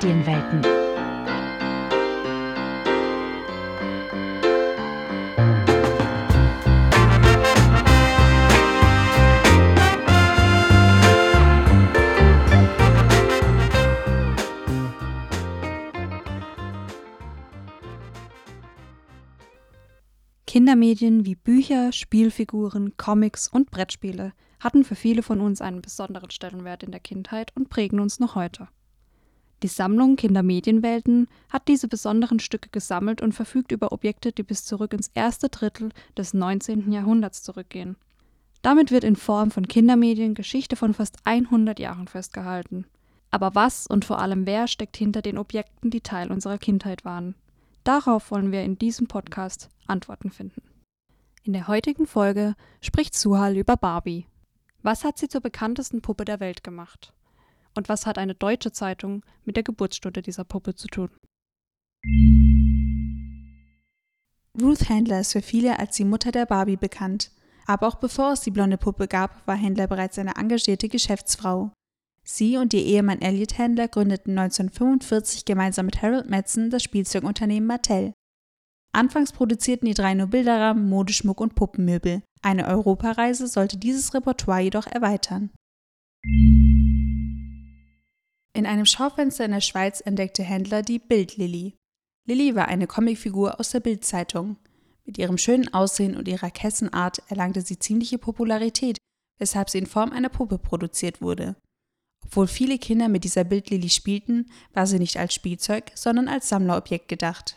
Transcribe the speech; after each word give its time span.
Kindermedienwelten. 0.00 0.62
Kindermedien 20.46 21.26
wie 21.26 21.34
Bücher, 21.34 21.92
Spielfiguren, 21.92 22.96
Comics 22.96 23.48
und 23.48 23.70
Brettspiele 23.70 24.32
hatten 24.60 24.84
für 24.84 24.94
viele 24.94 25.22
von 25.22 25.40
uns 25.40 25.60
einen 25.60 25.82
besonderen 25.82 26.30
Stellenwert 26.30 26.82
in 26.82 26.90
der 26.90 27.00
Kindheit 27.00 27.52
und 27.54 27.68
prägen 27.68 28.00
uns 28.00 28.18
noch 28.18 28.34
heute. 28.34 28.68
Die 29.62 29.68
Sammlung 29.68 30.16
Kindermedienwelten 30.16 31.28
hat 31.50 31.68
diese 31.68 31.86
besonderen 31.86 32.40
Stücke 32.40 32.70
gesammelt 32.70 33.20
und 33.20 33.32
verfügt 33.32 33.72
über 33.72 33.92
Objekte, 33.92 34.32
die 34.32 34.42
bis 34.42 34.64
zurück 34.64 34.94
ins 34.94 35.08
erste 35.14 35.50
Drittel 35.50 35.90
des 36.16 36.32
19. 36.32 36.90
Jahrhunderts 36.92 37.42
zurückgehen. 37.42 37.96
Damit 38.62 38.90
wird 38.90 39.04
in 39.04 39.16
Form 39.16 39.50
von 39.50 39.68
Kindermedien 39.68 40.34
Geschichte 40.34 40.76
von 40.76 40.94
fast 40.94 41.18
100 41.24 41.78
Jahren 41.78 42.08
festgehalten. 42.08 42.86
Aber 43.30 43.54
was 43.54 43.86
und 43.86 44.04
vor 44.04 44.18
allem 44.18 44.46
wer 44.46 44.66
steckt 44.66 44.96
hinter 44.96 45.22
den 45.22 45.38
Objekten, 45.38 45.90
die 45.90 46.00
Teil 46.00 46.30
unserer 46.30 46.58
Kindheit 46.58 47.04
waren? 47.04 47.34
Darauf 47.84 48.30
wollen 48.30 48.52
wir 48.52 48.62
in 48.62 48.78
diesem 48.78 49.06
Podcast 49.06 49.68
Antworten 49.86 50.30
finden. 50.30 50.62
In 51.42 51.52
der 51.52 51.68
heutigen 51.68 52.06
Folge 52.06 52.54
spricht 52.80 53.14
Suhal 53.14 53.56
über 53.56 53.76
Barbie. 53.76 54.26
Was 54.82 55.04
hat 55.04 55.18
sie 55.18 55.28
zur 55.28 55.40
bekanntesten 55.40 56.02
Puppe 56.02 56.24
der 56.24 56.40
Welt 56.40 56.64
gemacht? 56.64 57.12
Und 57.74 57.88
was 57.88 58.06
hat 58.06 58.18
eine 58.18 58.34
deutsche 58.34 58.72
Zeitung 58.72 59.24
mit 59.44 59.56
der 59.56 59.62
Geburtsstunde 59.62 60.22
dieser 60.22 60.44
Puppe 60.44 60.74
zu 60.74 60.88
tun? 60.88 61.10
Ruth 64.60 64.88
Handler 64.88 65.20
ist 65.20 65.32
für 65.32 65.42
viele 65.42 65.78
als 65.78 65.96
die 65.96 66.04
Mutter 66.04 66.32
der 66.32 66.46
Barbie 66.46 66.76
bekannt. 66.76 67.30
Aber 67.66 67.86
auch 67.86 67.96
bevor 67.96 68.32
es 68.32 68.40
die 68.40 68.50
blonde 68.50 68.78
Puppe 68.78 69.06
gab, 69.06 69.46
war 69.46 69.60
Handler 69.60 69.86
bereits 69.86 70.18
eine 70.18 70.36
engagierte 70.36 70.88
Geschäftsfrau. 70.88 71.70
Sie 72.24 72.56
und 72.56 72.74
ihr 72.74 72.84
Ehemann 72.84 73.20
Elliot 73.20 73.58
Handler 73.58 73.88
gründeten 73.88 74.38
1945 74.38 75.44
gemeinsam 75.44 75.86
mit 75.86 76.02
Harold 76.02 76.28
Madsen 76.28 76.70
das 76.70 76.82
Spielzeugunternehmen 76.82 77.66
Mattel. 77.66 78.12
Anfangs 78.92 79.32
produzierten 79.32 79.86
die 79.86 79.94
drei 79.94 80.14
nur 80.14 80.26
Bilderrahmen, 80.26 80.88
Modeschmuck 80.88 81.40
und 81.40 81.54
Puppenmöbel. 81.54 82.22
Eine 82.42 82.66
Europareise 82.66 83.46
sollte 83.46 83.78
dieses 83.78 84.14
Repertoire 84.14 84.62
jedoch 84.62 84.86
erweitern. 84.86 85.50
In 88.60 88.66
einem 88.66 88.84
Schaufenster 88.84 89.46
in 89.46 89.52
der 89.52 89.62
Schweiz 89.62 90.02
entdeckte 90.02 90.42
Händler 90.42 90.82
die 90.82 90.98
Bild-Lilly. 90.98 91.78
Lilly 92.26 92.54
war 92.54 92.68
eine 92.68 92.86
Comicfigur 92.86 93.58
aus 93.58 93.70
der 93.70 93.80
Bild-Zeitung. 93.80 94.58
Mit 95.06 95.16
ihrem 95.16 95.38
schönen 95.38 95.72
Aussehen 95.72 96.14
und 96.14 96.28
ihrer 96.28 96.50
Kessenart 96.50 97.22
erlangte 97.28 97.62
sie 97.62 97.78
ziemliche 97.78 98.18
Popularität, 98.18 98.98
weshalb 99.38 99.70
sie 99.70 99.78
in 99.78 99.86
Form 99.86 100.12
einer 100.12 100.28
Puppe 100.28 100.58
produziert 100.58 101.22
wurde. 101.22 101.56
Obwohl 102.22 102.46
viele 102.46 102.76
Kinder 102.76 103.08
mit 103.08 103.24
dieser 103.24 103.44
Bildlilly 103.44 103.88
spielten, 103.88 104.50
war 104.74 104.86
sie 104.86 104.98
nicht 104.98 105.16
als 105.16 105.32
Spielzeug, 105.32 105.92
sondern 105.94 106.28
als 106.28 106.50
Sammlerobjekt 106.50 107.08
gedacht. 107.08 107.56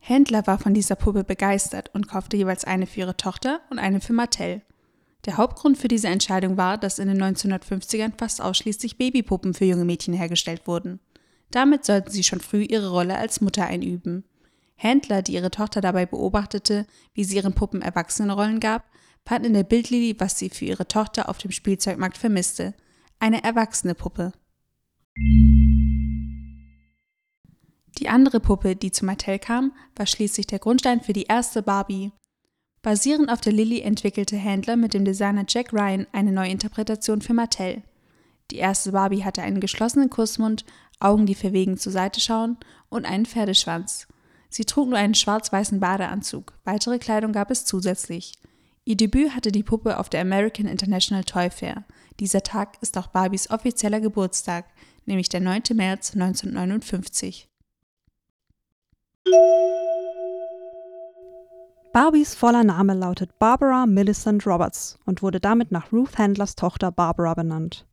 Händler 0.00 0.44
war 0.48 0.58
von 0.58 0.74
dieser 0.74 0.96
Puppe 0.96 1.22
begeistert 1.22 1.94
und 1.94 2.08
kaufte 2.08 2.36
jeweils 2.36 2.64
eine 2.64 2.88
für 2.88 2.98
ihre 2.98 3.16
Tochter 3.16 3.60
und 3.70 3.78
eine 3.78 4.00
für 4.00 4.12
Mattel. 4.12 4.62
Der 5.26 5.38
Hauptgrund 5.38 5.78
für 5.78 5.88
diese 5.88 6.08
Entscheidung 6.08 6.56
war, 6.56 6.76
dass 6.76 6.98
in 6.98 7.08
den 7.08 7.22
1950ern 7.22 8.12
fast 8.18 8.42
ausschließlich 8.42 8.98
Babypuppen 8.98 9.54
für 9.54 9.64
junge 9.64 9.84
Mädchen 9.84 10.12
hergestellt 10.12 10.66
wurden. 10.66 11.00
Damit 11.50 11.84
sollten 11.84 12.10
sie 12.10 12.24
schon 12.24 12.40
früh 12.40 12.62
ihre 12.62 12.90
Rolle 12.90 13.16
als 13.16 13.40
Mutter 13.40 13.64
einüben. 13.64 14.24
Händler, 14.76 15.22
die 15.22 15.34
ihre 15.34 15.50
Tochter 15.50 15.80
dabei 15.80 16.04
beobachtete, 16.04 16.86
wie 17.14 17.24
sie 17.24 17.36
ihren 17.36 17.54
Puppen 17.54 17.80
Erwachsenenrollen 17.80 18.60
gab, 18.60 18.84
fanden 19.24 19.46
in 19.46 19.54
der 19.54 19.62
Bildlilly, 19.62 20.16
was 20.18 20.38
sie 20.38 20.50
für 20.50 20.66
ihre 20.66 20.88
Tochter 20.88 21.28
auf 21.28 21.38
dem 21.38 21.52
Spielzeugmarkt 21.52 22.18
vermisste, 22.18 22.74
eine 23.18 23.42
erwachsene 23.42 23.94
Puppe. 23.94 24.32
Die 27.98 28.08
andere 28.08 28.40
Puppe, 28.40 28.74
die 28.76 28.90
zu 28.90 29.04
Mattel 29.04 29.38
kam, 29.38 29.72
war 29.96 30.06
schließlich 30.06 30.48
der 30.48 30.58
Grundstein 30.58 31.00
für 31.00 31.12
die 31.12 31.24
erste 31.24 31.62
Barbie. 31.62 32.10
Basierend 32.84 33.30
auf 33.30 33.40
der 33.40 33.54
Lilly 33.54 33.80
entwickelte 33.80 34.38
Handler 34.38 34.76
mit 34.76 34.92
dem 34.92 35.06
Designer 35.06 35.46
Jack 35.48 35.72
Ryan 35.72 36.06
eine 36.12 36.32
neue 36.32 36.50
Interpretation 36.50 37.22
für 37.22 37.32
Mattel. 37.32 37.82
Die 38.50 38.58
erste 38.58 38.92
Barbie 38.92 39.24
hatte 39.24 39.40
einen 39.40 39.60
geschlossenen 39.60 40.10
Kussmund, 40.10 40.66
Augen, 41.00 41.24
die 41.24 41.34
verwegen 41.34 41.78
zur 41.78 41.92
Seite 41.92 42.20
schauen 42.20 42.58
und 42.90 43.06
einen 43.06 43.24
Pferdeschwanz. 43.24 44.06
Sie 44.50 44.66
trug 44.66 44.90
nur 44.90 44.98
einen 44.98 45.14
schwarz-weißen 45.14 45.80
Badeanzug, 45.80 46.52
weitere 46.64 46.98
Kleidung 46.98 47.32
gab 47.32 47.50
es 47.50 47.64
zusätzlich. 47.64 48.34
Ihr 48.84 48.98
Debüt 48.98 49.34
hatte 49.34 49.50
die 49.50 49.62
Puppe 49.62 49.98
auf 49.98 50.10
der 50.10 50.20
American 50.20 50.66
International 50.66 51.24
Toy 51.24 51.48
Fair. 51.48 51.84
Dieser 52.20 52.42
Tag 52.42 52.76
ist 52.82 52.98
auch 52.98 53.06
Barbies 53.06 53.48
offizieller 53.48 54.02
Geburtstag, 54.02 54.66
nämlich 55.06 55.30
der 55.30 55.40
9. 55.40 55.62
März 55.72 56.12
1959. 56.12 57.48
Barbies 61.94 62.34
voller 62.34 62.64
Name 62.64 62.92
lautet 62.92 63.38
Barbara 63.38 63.86
Millicent 63.86 64.44
Roberts 64.48 64.98
und 65.06 65.22
wurde 65.22 65.38
damit 65.38 65.70
nach 65.70 65.92
Ruth 65.92 66.18
Handlers 66.18 66.56
Tochter 66.56 66.90
Barbara 66.90 67.34
benannt. 67.34 67.86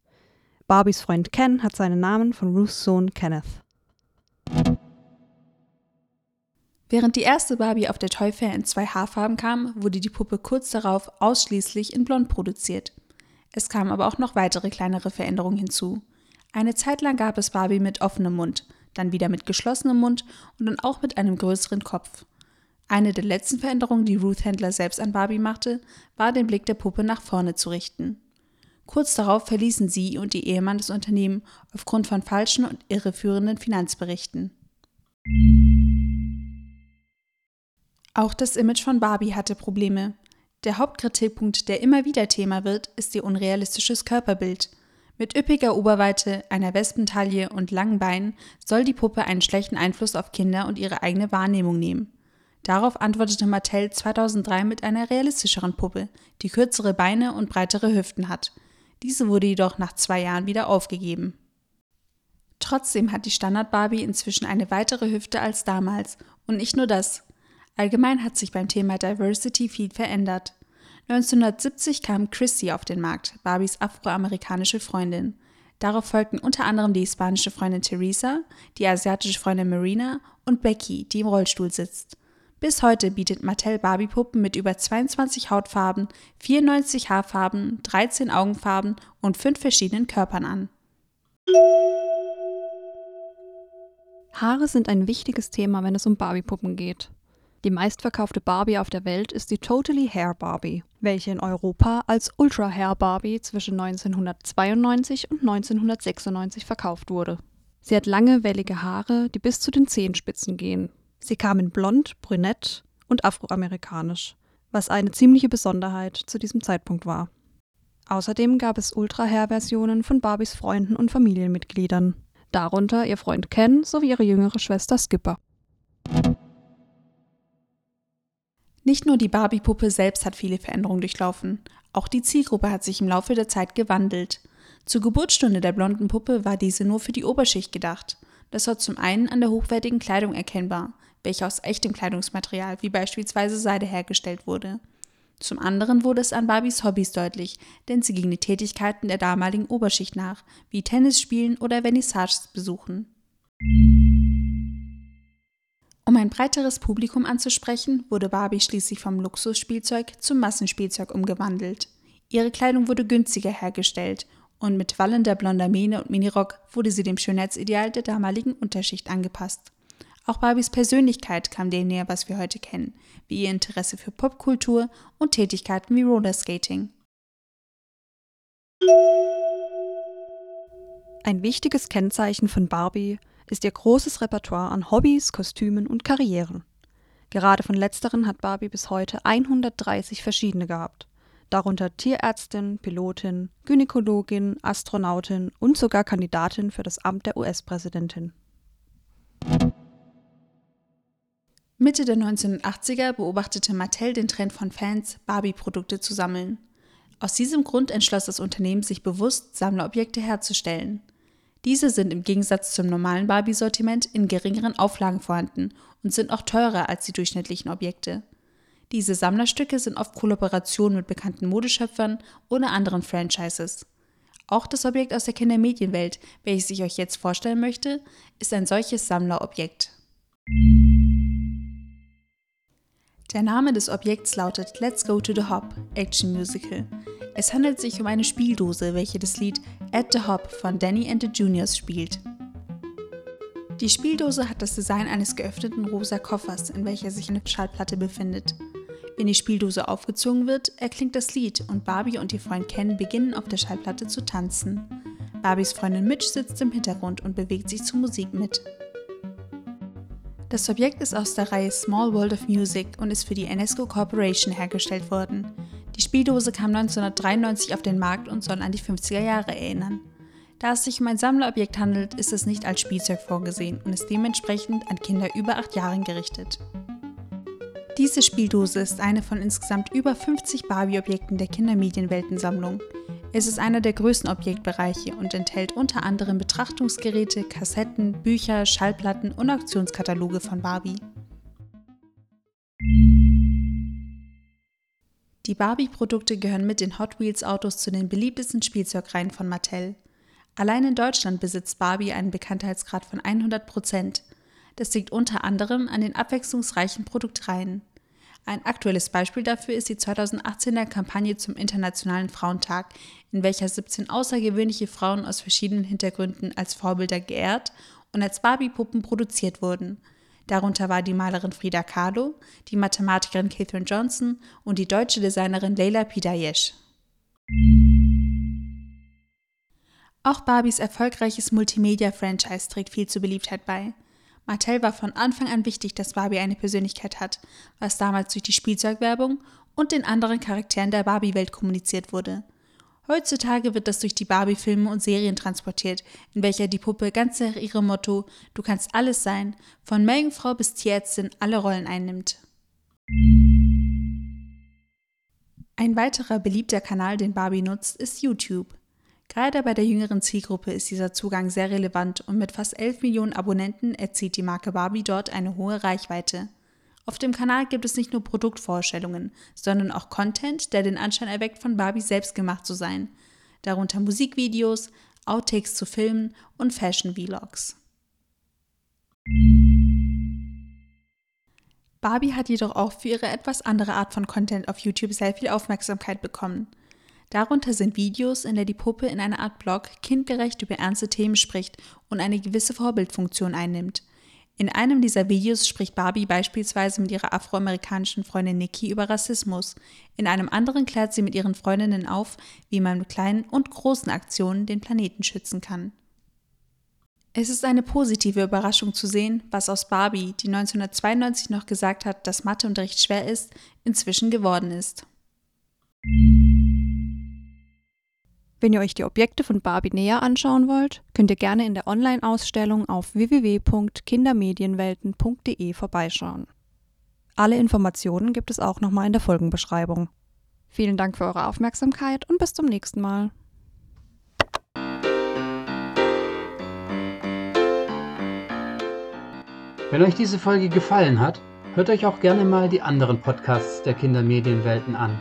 Barbies 0.65 1.01
Freund 1.01 1.31
Ken 1.31 1.61
hat 1.61 1.75
seinen 1.75 1.99
Namen 1.99 2.33
von 2.33 2.57
Ruths 2.57 2.83
Sohn 2.83 3.13
Kenneth. 3.13 3.45
Während 6.89 7.15
die 7.15 7.21
erste 7.21 7.57
Barbie 7.57 7.89
auf 7.89 7.99
der 7.99 8.09
Toy 8.09 8.31
Fair 8.31 8.55
in 8.55 8.65
zwei 8.65 8.87
Haarfarben 8.87 9.37
kam, 9.37 9.71
wurde 9.75 9.99
die 9.99 10.09
Puppe 10.09 10.39
kurz 10.39 10.71
darauf 10.71 11.07
ausschließlich 11.19 11.93
in 11.93 12.03
Blond 12.03 12.27
produziert. 12.27 12.93
Es 13.51 13.69
kamen 13.69 13.91
aber 13.91 14.07
auch 14.07 14.17
noch 14.17 14.33
weitere 14.33 14.71
kleinere 14.71 15.11
Veränderungen 15.11 15.57
hinzu. 15.57 16.01
Eine 16.53 16.73
Zeit 16.73 17.03
lang 17.03 17.17
gab 17.17 17.37
es 17.37 17.51
Barbie 17.51 17.79
mit 17.79 18.01
offenem 18.01 18.33
Mund, 18.33 18.65
dann 18.95 19.11
wieder 19.11 19.29
mit 19.29 19.45
geschlossenem 19.45 19.97
Mund 19.99 20.25
und 20.57 20.65
dann 20.65 20.79
auch 20.79 21.03
mit 21.03 21.19
einem 21.19 21.37
größeren 21.37 21.83
Kopf. 21.83 22.25
Eine 22.91 23.13
der 23.13 23.23
letzten 23.23 23.57
Veränderungen, 23.57 24.03
die 24.03 24.17
Ruth 24.17 24.43
Handler 24.43 24.73
selbst 24.73 24.99
an 24.99 25.13
Barbie 25.13 25.39
machte, 25.39 25.79
war, 26.17 26.33
den 26.33 26.45
Blick 26.45 26.65
der 26.65 26.73
Puppe 26.73 27.05
nach 27.05 27.21
vorne 27.21 27.55
zu 27.55 27.69
richten. 27.69 28.19
Kurz 28.85 29.15
darauf 29.15 29.47
verließen 29.47 29.87
sie 29.87 30.17
und 30.17 30.35
ihr 30.35 30.43
Ehemann 30.43 30.77
das 30.77 30.89
Unternehmen 30.89 31.41
aufgrund 31.73 32.05
von 32.05 32.21
falschen 32.21 32.65
und 32.65 32.83
irreführenden 32.89 33.57
Finanzberichten. 33.57 34.51
Auch 38.13 38.33
das 38.33 38.57
Image 38.57 38.83
von 38.83 38.99
Barbie 38.99 39.35
hatte 39.35 39.55
Probleme. 39.55 40.15
Der 40.65 40.77
Hauptkritikpunkt, 40.77 41.69
der 41.69 41.81
immer 41.81 42.03
wieder 42.03 42.27
Thema 42.27 42.65
wird, 42.65 42.89
ist 42.97 43.15
ihr 43.15 43.23
unrealistisches 43.23 44.03
Körperbild– 44.03 44.69
mit 45.17 45.37
üppiger 45.37 45.77
Oberweite, 45.77 46.43
einer 46.49 46.73
Wespentaille 46.73 47.49
und 47.49 47.69
langen 47.69 47.99
Beinen 47.99 48.33
soll 48.65 48.83
die 48.83 48.93
Puppe 48.93 49.25
einen 49.25 49.41
schlechten 49.41 49.77
Einfluss 49.77 50.15
auf 50.15 50.31
Kinder 50.31 50.67
und 50.67 50.79
ihre 50.79 51.03
eigene 51.03 51.31
Wahrnehmung 51.31 51.77
nehmen. 51.77 52.11
Darauf 52.63 53.01
antwortete 53.01 53.47
Mattel 53.47 53.89
2003 53.89 54.63
mit 54.63 54.83
einer 54.83 55.09
realistischeren 55.09 55.75
Puppe, 55.75 56.09
die 56.41 56.49
kürzere 56.49 56.93
Beine 56.93 57.33
und 57.33 57.49
breitere 57.49 57.93
Hüften 57.93 58.29
hat. 58.29 58.51
Diese 59.03 59.27
wurde 59.27 59.47
jedoch 59.47 59.77
nach 59.79 59.93
zwei 59.93 60.21
Jahren 60.21 60.45
wieder 60.45 60.67
aufgegeben. 60.67 61.37
Trotzdem 62.59 63.11
hat 63.11 63.25
die 63.25 63.31
Standard-Barbie 63.31 64.03
inzwischen 64.03 64.45
eine 64.45 64.69
weitere 64.69 65.09
Hüfte 65.09 65.41
als 65.41 65.63
damals. 65.63 66.17
Und 66.45 66.57
nicht 66.57 66.77
nur 66.77 66.87
das. 66.87 67.23
Allgemein 67.75 68.23
hat 68.23 68.37
sich 68.37 68.51
beim 68.51 68.67
Thema 68.67 68.97
Diversity 68.97 69.67
viel 69.67 69.89
verändert. 69.89 70.53
1970 71.07 72.03
kam 72.03 72.29
Chrissy 72.29 72.71
auf 72.71 72.85
den 72.85 73.01
Markt, 73.01 73.33
Barbies 73.43 73.81
afroamerikanische 73.81 74.79
Freundin. 74.79 75.35
Darauf 75.79 76.05
folgten 76.05 76.37
unter 76.37 76.65
anderem 76.65 76.93
die 76.93 76.99
hispanische 76.99 77.49
Freundin 77.49 77.81
Teresa, 77.81 78.41
die 78.77 78.87
asiatische 78.87 79.39
Freundin 79.39 79.69
Marina 79.69 80.21
und 80.45 80.61
Becky, 80.61 81.05
die 81.05 81.21
im 81.21 81.27
Rollstuhl 81.27 81.71
sitzt. 81.71 82.17
Bis 82.61 82.83
heute 82.83 83.09
bietet 83.09 83.41
Mattel 83.41 83.79
Barbie-Puppen 83.79 84.39
mit 84.39 84.55
über 84.55 84.77
22 84.77 85.49
Hautfarben, 85.49 86.07
94 86.41 87.09
Haarfarben, 87.09 87.79
13 87.81 88.29
Augenfarben 88.29 88.97
und 89.19 89.35
fünf 89.35 89.59
verschiedenen 89.59 90.05
Körpern 90.05 90.45
an. 90.45 90.69
Haare 94.33 94.67
sind 94.67 94.89
ein 94.89 95.07
wichtiges 95.07 95.49
Thema, 95.49 95.83
wenn 95.83 95.95
es 95.95 96.05
um 96.05 96.17
Barbie-Puppen 96.17 96.75
geht. 96.75 97.09
Die 97.63 97.71
meistverkaufte 97.71 98.41
Barbie 98.41 98.77
auf 98.77 98.91
der 98.91 99.05
Welt 99.05 99.31
ist 99.31 99.49
die 99.49 99.57
Totally 99.57 100.07
Hair 100.07 100.35
Barbie, 100.35 100.83
welche 100.99 101.31
in 101.31 101.39
Europa 101.39 102.03
als 102.05 102.29
Ultra 102.37 102.69
Hair 102.69 102.93
Barbie 102.93 103.41
zwischen 103.41 103.79
1992 103.79 105.31
und 105.31 105.39
1996 105.39 106.65
verkauft 106.65 107.09
wurde. 107.09 107.39
Sie 107.81 107.95
hat 107.95 108.05
lange, 108.05 108.43
wellige 108.43 108.83
Haare, 108.83 109.31
die 109.31 109.39
bis 109.39 109.59
zu 109.59 109.71
den 109.71 109.87
Zehenspitzen 109.87 110.57
gehen. 110.57 110.91
Sie 111.23 111.35
kam 111.35 111.59
in 111.59 111.71
blond, 111.71 112.19
brünett 112.21 112.83
und 113.07 113.23
afroamerikanisch, 113.23 114.35
was 114.71 114.89
eine 114.89 115.11
ziemliche 115.11 115.49
Besonderheit 115.49 116.17
zu 116.17 116.39
diesem 116.39 116.61
Zeitpunkt 116.61 117.05
war. 117.05 117.29
Außerdem 118.09 118.57
gab 118.57 118.77
es 118.77 118.93
Ultra-Hair-Versionen 118.93 120.03
von 120.03 120.19
Barbies 120.19 120.55
Freunden 120.55 120.95
und 120.95 121.11
Familienmitgliedern. 121.11 122.15
darunter 122.51 123.05
ihr 123.05 123.15
Freund 123.15 123.49
Ken 123.49 123.85
sowie 123.85 124.09
ihre 124.09 124.23
jüngere 124.23 124.59
Schwester 124.59 124.97
Skipper. 124.97 125.37
Nicht 128.83 129.05
nur 129.05 129.17
die 129.17 129.29
Barbie-Puppe 129.29 129.91
selbst 129.91 130.25
hat 130.25 130.35
viele 130.35 130.57
Veränderungen 130.57 130.99
durchlaufen, 130.99 131.59
auch 131.93 132.07
die 132.07 132.21
Zielgruppe 132.21 132.69
hat 132.71 132.83
sich 132.83 132.99
im 132.99 133.07
Laufe 133.07 133.35
der 133.35 133.47
Zeit 133.47 133.75
gewandelt. 133.75 134.41
Zur 134.85 135.01
Geburtsstunde 135.01 135.61
der 135.61 135.71
blonden 135.71 136.07
Puppe 136.07 136.45
war 136.45 136.57
diese 136.57 136.83
nur 136.83 136.99
für 136.99 137.11
die 137.11 137.23
Oberschicht 137.23 137.71
gedacht. 137.71 138.17
Das 138.49 138.67
war 138.67 138.77
zum 138.77 138.97
einen 138.97 139.29
an 139.29 139.39
der 139.39 139.49
hochwertigen 139.49 139.99
Kleidung 139.99 140.33
erkennbar, 140.33 140.93
welche 141.23 141.45
aus 141.45 141.59
echtem 141.63 141.93
Kleidungsmaterial 141.93 142.77
wie 142.81 142.89
beispielsweise 142.89 143.57
Seide 143.57 143.85
hergestellt 143.85 144.47
wurde. 144.47 144.79
Zum 145.39 145.57
anderen 145.57 146.03
wurde 146.03 146.21
es 146.21 146.33
an 146.33 146.45
Barbies 146.45 146.83
Hobbys 146.83 147.11
deutlich, 147.13 147.57
denn 147.87 148.01
sie 148.01 148.13
ging 148.13 148.29
die 148.29 148.37
Tätigkeiten 148.37 149.07
der 149.07 149.17
damaligen 149.17 149.65
Oberschicht 149.65 150.15
nach, 150.15 150.43
wie 150.69 150.83
Tennis 150.83 151.19
spielen 151.19 151.57
oder 151.57 151.81
Vernissages 151.81 152.49
besuchen. 152.53 153.07
Um 156.05 156.15
ein 156.15 156.29
breiteres 156.29 156.79
Publikum 156.79 157.25
anzusprechen, 157.25 158.05
wurde 158.09 158.29
Barbie 158.29 158.59
schließlich 158.59 158.99
vom 158.99 159.19
Luxusspielzeug 159.19 160.21
zum 160.21 160.39
Massenspielzeug 160.39 161.13
umgewandelt. 161.13 161.87
Ihre 162.29 162.51
Kleidung 162.51 162.87
wurde 162.87 163.05
günstiger 163.05 163.51
hergestellt 163.51 164.27
und 164.59 164.77
mit 164.77 164.99
wallender 164.99 165.35
blonder 165.35 165.69
Mähne 165.69 166.03
und 166.03 166.09
Minirock 166.09 166.59
wurde 166.71 166.91
sie 166.91 167.03
dem 167.03 167.17
Schönheitsideal 167.17 167.91
der 167.91 168.03
damaligen 168.03 168.53
Unterschicht 168.53 169.09
angepasst. 169.09 169.71
Auch 170.31 170.37
Barbies 170.37 170.69
Persönlichkeit 170.69 171.51
kam 171.51 171.69
dem 171.69 171.89
näher, 171.89 172.07
was 172.07 172.29
wir 172.29 172.37
heute 172.37 172.57
kennen, 172.57 172.93
wie 173.27 173.43
ihr 173.43 173.49
Interesse 173.49 173.97
für 173.97 174.11
Popkultur 174.11 174.89
und 175.17 175.31
Tätigkeiten 175.31 175.93
wie 175.93 176.03
Rollerskating. 176.03 176.87
Ein 181.25 181.43
wichtiges 181.43 181.89
Kennzeichen 181.89 182.47
von 182.47 182.69
Barbie 182.69 183.19
ist 183.49 183.65
ihr 183.65 183.71
großes 183.71 184.21
Repertoire 184.21 184.71
an 184.71 184.89
Hobbys, 184.89 185.33
Kostümen 185.33 185.85
und 185.85 186.05
Karrieren. 186.05 186.63
Gerade 187.29 187.63
von 187.63 187.75
letzteren 187.75 188.25
hat 188.25 188.39
Barbie 188.39 188.69
bis 188.69 188.89
heute 188.89 189.25
130 189.25 190.23
verschiedene 190.23 190.65
gehabt, 190.65 191.09
darunter 191.49 191.97
Tierärztin, 191.97 192.79
Pilotin, 192.81 193.49
Gynäkologin, 193.65 194.55
Astronautin 194.61 195.51
und 195.59 195.75
sogar 195.75 196.05
Kandidatin 196.05 196.71
für 196.71 196.83
das 196.83 196.99
Amt 196.99 197.25
der 197.25 197.35
US-Präsidentin. 197.35 198.31
Mitte 201.83 202.05
der 202.05 202.15
1980er 202.15 203.13
beobachtete 203.13 203.73
Mattel 203.73 204.13
den 204.13 204.27
Trend 204.27 204.53
von 204.53 204.71
Fans, 204.71 205.17
Barbie-Produkte 205.25 205.99
zu 205.99 206.13
sammeln. 206.13 206.59
Aus 207.19 207.33
diesem 207.33 207.63
Grund 207.63 207.89
entschloss 207.89 208.25
das 208.25 208.39
Unternehmen 208.39 208.83
sich 208.83 209.01
bewusst, 209.01 209.57
Sammlerobjekte 209.57 210.21
herzustellen. 210.21 211.01
Diese 211.65 211.89
sind 211.89 212.13
im 212.13 212.21
Gegensatz 212.21 212.75
zum 212.75 212.85
normalen 212.85 213.25
Barbie-Sortiment 213.25 214.05
in 214.13 214.27
geringeren 214.27 214.77
Auflagen 214.77 215.21
vorhanden 215.21 215.73
und 216.03 216.13
sind 216.13 216.29
auch 216.29 216.43
teurer 216.43 216.87
als 216.87 217.05
die 217.05 217.13
durchschnittlichen 217.13 217.71
Objekte. 217.71 218.21
Diese 218.91 219.15
Sammlerstücke 219.15 219.79
sind 219.79 219.97
oft 219.97 220.13
Kollaborationen 220.13 220.97
mit 220.97 221.07
bekannten 221.07 221.47
Modeschöpfern 221.47 222.19
oder 222.47 222.69
anderen 222.69 223.01
Franchises. 223.01 223.87
Auch 224.45 224.67
das 224.67 224.85
Objekt 224.85 225.15
aus 225.15 225.25
der 225.25 225.33
Kindermedienwelt, 225.33 226.19
welches 226.43 226.69
ich 226.69 226.83
euch 226.83 226.97
jetzt 226.97 227.15
vorstellen 227.15 227.59
möchte, 227.59 228.01
ist 228.37 228.53
ein 228.53 228.67
solches 228.67 229.07
Sammlerobjekt. 229.07 229.89
Der 233.33 233.43
Name 233.43 233.71
des 233.71 233.87
Objekts 233.87 234.35
lautet 234.35 234.81
Let's 234.81 235.05
Go 235.05 235.21
to 235.21 235.33
the 235.33 235.47
Hop, 235.49 235.73
Action 235.95 236.33
Musical. 236.33 236.85
Es 237.33 237.53
handelt 237.53 237.79
sich 237.79 238.01
um 238.01 238.07
eine 238.07 238.25
Spieldose, 238.25 238.93
welche 238.93 239.19
das 239.19 239.37
Lied 239.37 239.61
At 239.93 240.07
the 240.11 240.27
Hop 240.27 240.51
von 240.51 240.77
Danny 240.77 241.09
and 241.09 241.23
the 241.23 241.29
Juniors 241.33 241.77
spielt. 241.77 242.19
Die 243.79 243.87
Spieldose 243.87 244.49
hat 244.49 244.61
das 244.61 244.75
Design 244.75 245.07
eines 245.07 245.37
geöffneten 245.37 245.85
rosa 245.85 246.19
Koffers, 246.19 246.71
in 246.71 246.83
welcher 246.83 247.09
sich 247.09 247.29
eine 247.29 247.41
Schallplatte 247.45 247.95
befindet. 247.95 248.53
Wenn 249.15 249.27
die 249.27 249.33
Spieldose 249.33 249.87
aufgezogen 249.87 250.45
wird, 250.45 250.73
erklingt 250.81 251.15
das 251.15 251.33
Lied 251.33 251.63
und 251.69 251.85
Barbie 251.85 252.17
und 252.17 252.33
ihr 252.33 252.39
Freund 252.41 252.67
Ken 252.67 252.97
beginnen 252.97 253.33
auf 253.33 253.45
der 253.45 253.57
Schallplatte 253.57 254.07
zu 254.07 254.25
tanzen. 254.25 254.81
Barbies 255.41 255.71
Freundin 255.71 256.05
Mitch 256.05 256.27
sitzt 256.27 256.61
im 256.61 256.73
Hintergrund 256.73 257.21
und 257.21 257.37
bewegt 257.37 257.69
sich 257.69 257.81
zur 257.83 257.99
Musik 257.99 258.33
mit. 258.33 258.61
Das 260.51 260.69
Objekt 260.69 261.01
ist 261.01 261.15
aus 261.15 261.33
der 261.33 261.49
Reihe 261.53 261.71
Small 261.71 262.13
World 262.13 262.33
of 262.33 262.49
Music 262.49 262.85
und 262.99 263.09
ist 263.09 263.25
für 263.25 263.35
die 263.35 263.45
UNESCO 263.45 263.85
Corporation 263.85 264.53
hergestellt 264.53 265.09
worden. 265.09 265.47
Die 265.95 266.01
Spieldose 266.01 266.51
kam 266.51 266.75
1993 266.75 267.73
auf 267.73 267.81
den 267.81 267.97
Markt 267.97 268.27
und 268.27 268.43
soll 268.43 268.61
an 268.61 268.73
die 268.73 268.79
50er 268.79 269.21
Jahre 269.21 269.55
erinnern. 269.55 270.01
Da 270.59 270.73
es 270.73 270.83
sich 270.83 270.99
um 270.99 271.07
ein 271.07 271.17
Sammlerobjekt 271.17 271.77
handelt, 271.77 272.15
ist 272.15 272.33
es 272.33 272.45
nicht 272.45 272.65
als 272.65 272.81
Spielzeug 272.81 273.21
vorgesehen 273.21 273.79
und 273.85 273.93
ist 273.93 274.09
dementsprechend 274.09 274.83
an 274.91 274.99
Kinder 274.99 275.33
über 275.35 275.55
8 275.55 275.73
Jahren 275.77 276.03
gerichtet. 276.03 276.59
Diese 277.97 278.21
Spieldose 278.21 278.81
ist 278.81 278.99
eine 278.99 279.23
von 279.23 279.41
insgesamt 279.41 279.93
über 279.93 280.15
50 280.15 280.63
Barbie-Objekten 280.67 281.37
der 281.37 281.47
Kindermedienweltensammlung. 281.47 282.81
Es 283.33 283.47
ist 283.47 283.59
einer 283.59 283.79
der 283.79 283.93
größten 283.93 284.29
Objektbereiche 284.29 285.15
und 285.15 285.33
enthält 285.33 285.71
unter 285.71 286.03
anderem 286.03 286.37
Betrachtungsgeräte, 286.37 287.43
Kassetten, 287.43 288.21
Bücher, 288.23 288.65
Schallplatten 288.65 289.31
und 289.31 289.49
Auktionskataloge 289.49 290.41
von 290.41 290.61
Barbie. 290.61 290.97
Die 295.45 295.55
Barbie-Produkte 295.55 296.37
gehören 296.37 296.67
mit 296.67 296.81
den 296.81 296.99
Hot 296.99 297.21
Wheels-Autos 297.21 297.77
zu 297.77 297.89
den 297.89 298.09
beliebtesten 298.09 298.61
Spielzeugreihen 298.61 299.31
von 299.31 299.47
Mattel. 299.47 299.95
Allein 300.55 300.83
in 300.83 300.95
Deutschland 300.95 301.39
besitzt 301.39 301.79
Barbie 301.79 302.11
einen 302.11 302.31
Bekanntheitsgrad 302.31 303.05
von 303.05 303.21
100 303.21 303.65
Prozent. 303.65 304.23
Das 304.75 304.93
liegt 304.93 305.09
unter 305.09 305.45
anderem 305.45 305.87
an 305.87 306.01
den 306.01 306.17
abwechslungsreichen 306.17 307.05
Produktreihen. 307.05 307.81
Ein 308.45 308.65
aktuelles 308.65 309.09
Beispiel 309.09 309.43
dafür 309.43 309.75
ist 309.75 309.89
die 309.89 309.95
2018er 309.95 310.85
Kampagne 310.85 311.37
zum 311.37 311.55
Internationalen 311.55 312.29
Frauentag, 312.29 312.87
in 313.31 313.43
welcher 313.43 313.69
17 313.69 314.09
außergewöhnliche 314.09 314.87
Frauen 314.87 315.25
aus 315.25 315.41
verschiedenen 315.41 315.83
Hintergründen 315.83 316.55
als 316.57 316.73
Vorbilder 316.73 317.19
geehrt 317.19 317.71
und 318.13 318.23
als 318.23 318.41
Barbie-Puppen 318.41 319.03
produziert 319.03 319.61
wurden. 319.61 319.99
Darunter 320.47 320.89
war 320.89 321.01
die 321.01 321.13
Malerin 321.13 321.51
Frida 321.51 321.83
Kahlo, 321.83 322.35
die 322.67 322.75
Mathematikerin 322.75 323.49
Catherine 323.49 323.85
Johnson 323.85 324.39
und 324.63 324.79
die 324.79 324.87
deutsche 324.87 325.21
Designerin 325.21 325.75
Leila 325.75 326.03
Pidayesh. 326.03 326.73
Auch 330.23 330.41
Barbies 330.41 330.79
erfolgreiches 330.79 331.51
Multimedia-Franchise 331.51 332.69
trägt 332.69 332.89
viel 332.89 333.07
zur 333.07 333.21
Beliebtheit 333.21 333.65
bei. 333.65 333.93
Mattel 334.45 334.81
war 334.81 334.93
von 334.93 335.13
Anfang 335.13 335.47
an 335.47 335.65
wichtig, 335.65 335.95
dass 335.95 336.13
Barbie 336.13 336.39
eine 336.39 336.55
Persönlichkeit 336.55 337.19
hat, 337.19 337.39
was 337.79 337.97
damals 337.97 338.33
durch 338.33 338.43
die 338.43 338.51
Spielzeugwerbung 338.51 339.39
und 339.75 339.91
den 339.91 340.03
anderen 340.03 340.39
Charakteren 340.39 340.91
der 340.91 341.03
Barbie-Welt 341.03 341.51
kommuniziert 341.51 342.11
wurde. 342.11 342.43
Heutzutage 343.07 343.73
wird 343.73 343.87
das 343.87 343.99
durch 343.99 344.15
die 344.15 344.25
Barbie-Filme 344.25 344.89
und 344.89 345.01
Serien 345.01 345.35
transportiert, 345.35 346.03
in 346.33 346.43
welcher 346.43 346.67
die 346.67 346.79
Puppe 346.79 347.11
ganz 347.11 347.39
nach 347.39 347.55
ihrem 347.55 347.87
Motto 347.87 348.25
Du 348.53 348.61
kannst 348.61 348.93
alles 348.93 349.23
sein, 349.23 349.55
von 349.83 350.05
Meerjungfrau 350.05 350.53
bis 350.53 350.73
Tierärztin 350.73 351.29
alle 351.39 351.57
Rollen 351.57 351.87
einnimmt. 351.87 352.39
Ein 355.75 355.95
weiterer 355.95 356.39
beliebter 356.39 356.79
Kanal, 356.79 357.17
den 357.17 357.33
Barbie 357.33 357.63
nutzt, 357.63 357.97
ist 357.97 358.21
YouTube. 358.21 358.77
Gerade 359.33 359.63
bei 359.63 359.73
der 359.73 359.85
jüngeren 359.85 360.21
Zielgruppe 360.21 360.73
ist 360.73 360.91
dieser 360.91 361.13
Zugang 361.13 361.49
sehr 361.49 361.71
relevant 361.71 362.19
und 362.19 362.37
mit 362.37 362.51
fast 362.51 362.77
11 362.77 363.01
Millionen 363.01 363.31
Abonnenten 363.31 363.95
erzielt 363.95 364.35
die 364.35 364.43
Marke 364.43 364.73
Barbie 364.73 365.03
dort 365.03 365.31
eine 365.31 365.55
hohe 365.55 365.81
Reichweite. 365.85 366.49
Auf 367.05 367.17
dem 367.17 367.31
Kanal 367.31 367.65
gibt 367.65 367.85
es 367.85 367.95
nicht 367.95 368.11
nur 368.11 368.21
Produktvorstellungen, 368.25 369.31
sondern 369.55 369.93
auch 369.93 370.09
Content, 370.09 370.73
der 370.73 370.83
den 370.83 370.97
Anschein 370.97 371.29
erweckt, 371.29 371.59
von 371.59 371.77
Barbie 371.77 372.01
selbst 372.01 372.35
gemacht 372.35 372.65
zu 372.65 372.73
sein. 372.73 373.07
Darunter 373.61 374.01
Musikvideos, 374.01 374.91
Outtakes 375.25 375.75
zu 375.75 375.85
Filmen 375.85 376.35
und 376.57 376.73
Fashion-Vlogs. 376.73 377.77
Barbie 382.01 382.33
hat 382.33 382.49
jedoch 382.49 382.75
auch 382.75 382.91
für 382.99 383.07
ihre 383.07 383.27
etwas 383.27 383.61
andere 383.61 383.93
Art 383.93 384.13
von 384.13 384.27
Content 384.27 384.67
auf 384.67 384.79
YouTube 384.79 385.13
sehr 385.13 385.33
viel 385.33 385.47
Aufmerksamkeit 385.47 386.21
bekommen. 386.21 386.67
Darunter 387.31 387.73
sind 387.73 387.95
Videos, 387.95 388.43
in 388.43 388.55
der 388.55 388.65
die 388.65 388.73
Puppe 388.73 389.07
in 389.07 389.21
einer 389.21 389.39
Art 389.39 389.57
Blog 389.57 389.89
kindgerecht 390.01 390.61
über 390.61 390.75
ernste 390.75 391.07
Themen 391.07 391.37
spricht 391.37 391.77
und 392.09 392.19
eine 392.19 392.39
gewisse 392.39 392.73
Vorbildfunktion 392.73 393.55
einnimmt. 393.55 394.03
In 394.57 394.67
einem 394.67 395.01
dieser 395.01 395.29
Videos 395.29 395.65
spricht 395.65 395.95
Barbie 395.95 396.25
beispielsweise 396.25 397.01
mit 397.01 397.09
ihrer 397.09 397.33
afroamerikanischen 397.33 398.25
Freundin 398.25 398.57
Nikki 398.57 398.91
über 398.91 399.09
Rassismus. 399.09 399.75
In 400.17 400.27
einem 400.27 400.49
anderen 400.49 400.85
klärt 400.85 401.13
sie 401.13 401.21
mit 401.21 401.33
ihren 401.33 401.55
Freundinnen 401.55 402.05
auf, 402.05 402.35
wie 402.69 402.81
man 402.81 402.99
mit 402.99 403.09
kleinen 403.09 403.45
und 403.45 403.71
großen 403.71 404.11
Aktionen 404.11 404.65
den 404.65 404.81
Planeten 404.81 405.23
schützen 405.23 405.61
kann. 405.61 405.93
Es 407.31 407.47
ist 407.47 407.63
eine 407.63 407.81
positive 407.81 408.43
Überraschung 408.43 408.93
zu 408.93 409.07
sehen, 409.07 409.41
was 409.51 409.69
aus 409.69 409.87
Barbie, 409.87 410.35
die 410.37 410.47
1992 410.47 411.49
noch 411.49 411.65
gesagt 411.65 412.03
hat, 412.03 412.27
dass 412.27 412.43
Matheunterricht 412.43 412.99
schwer 412.99 413.25
ist, 413.25 413.53
inzwischen 413.85 414.31
geworden 414.31 414.71
ist. 414.71 415.05
Wenn 418.61 418.71
ihr 418.73 418.79
euch 418.79 418.93
die 418.93 419.03
Objekte 419.05 419.43
von 419.43 419.59
Barbie 419.59 419.89
näher 419.91 420.21
anschauen 420.21 420.67
wollt, 420.67 421.01
könnt 421.15 421.31
ihr 421.31 421.35
gerne 421.35 421.65
in 421.65 421.73
der 421.73 421.87
Online-Ausstellung 421.87 422.87
auf 422.87 423.15
www.kindermedienwelten.de 423.15 425.73
vorbeischauen. 425.73 426.45
Alle 427.35 427.57
Informationen 427.57 428.33
gibt 428.33 428.51
es 428.51 428.59
auch 428.59 428.79
nochmal 428.79 429.07
in 429.07 429.13
der 429.13 429.21
Folgenbeschreibung. 429.21 430.09
Vielen 430.69 430.95
Dank 430.95 431.17
für 431.17 431.25
eure 431.25 431.47
Aufmerksamkeit 431.47 432.29
und 432.29 432.37
bis 432.37 432.53
zum 432.53 432.67
nächsten 432.67 433.01
Mal. 433.01 433.31
Wenn 439.89 440.03
euch 440.03 440.13
diese 440.13 440.37
Folge 440.37 440.69
gefallen 440.69 441.19
hat, 441.19 441.41
hört 441.73 441.89
euch 441.89 442.05
auch 442.05 442.19
gerne 442.19 442.45
mal 442.45 442.69
die 442.69 442.83
anderen 442.83 443.21
Podcasts 443.21 443.81
der 443.81 443.95
Kindermedienwelten 443.95 444.95
an. 444.95 445.19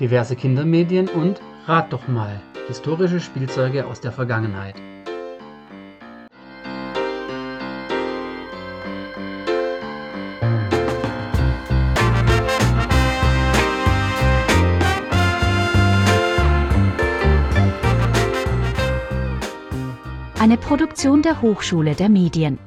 Diverse 0.00 0.36
Kindermedien 0.36 1.10
und 1.10 1.42
Rat 1.66 1.92
doch 1.92 2.08
mal, 2.08 2.40
historische 2.66 3.20
Spielzeuge 3.20 3.86
aus 3.86 4.00
der 4.00 4.12
Vergangenheit. 4.12 4.76
Eine 20.38 20.56
Produktion 20.56 21.22
der 21.22 21.40
Hochschule 21.40 21.94
der 21.94 22.08
Medien. 22.08 22.58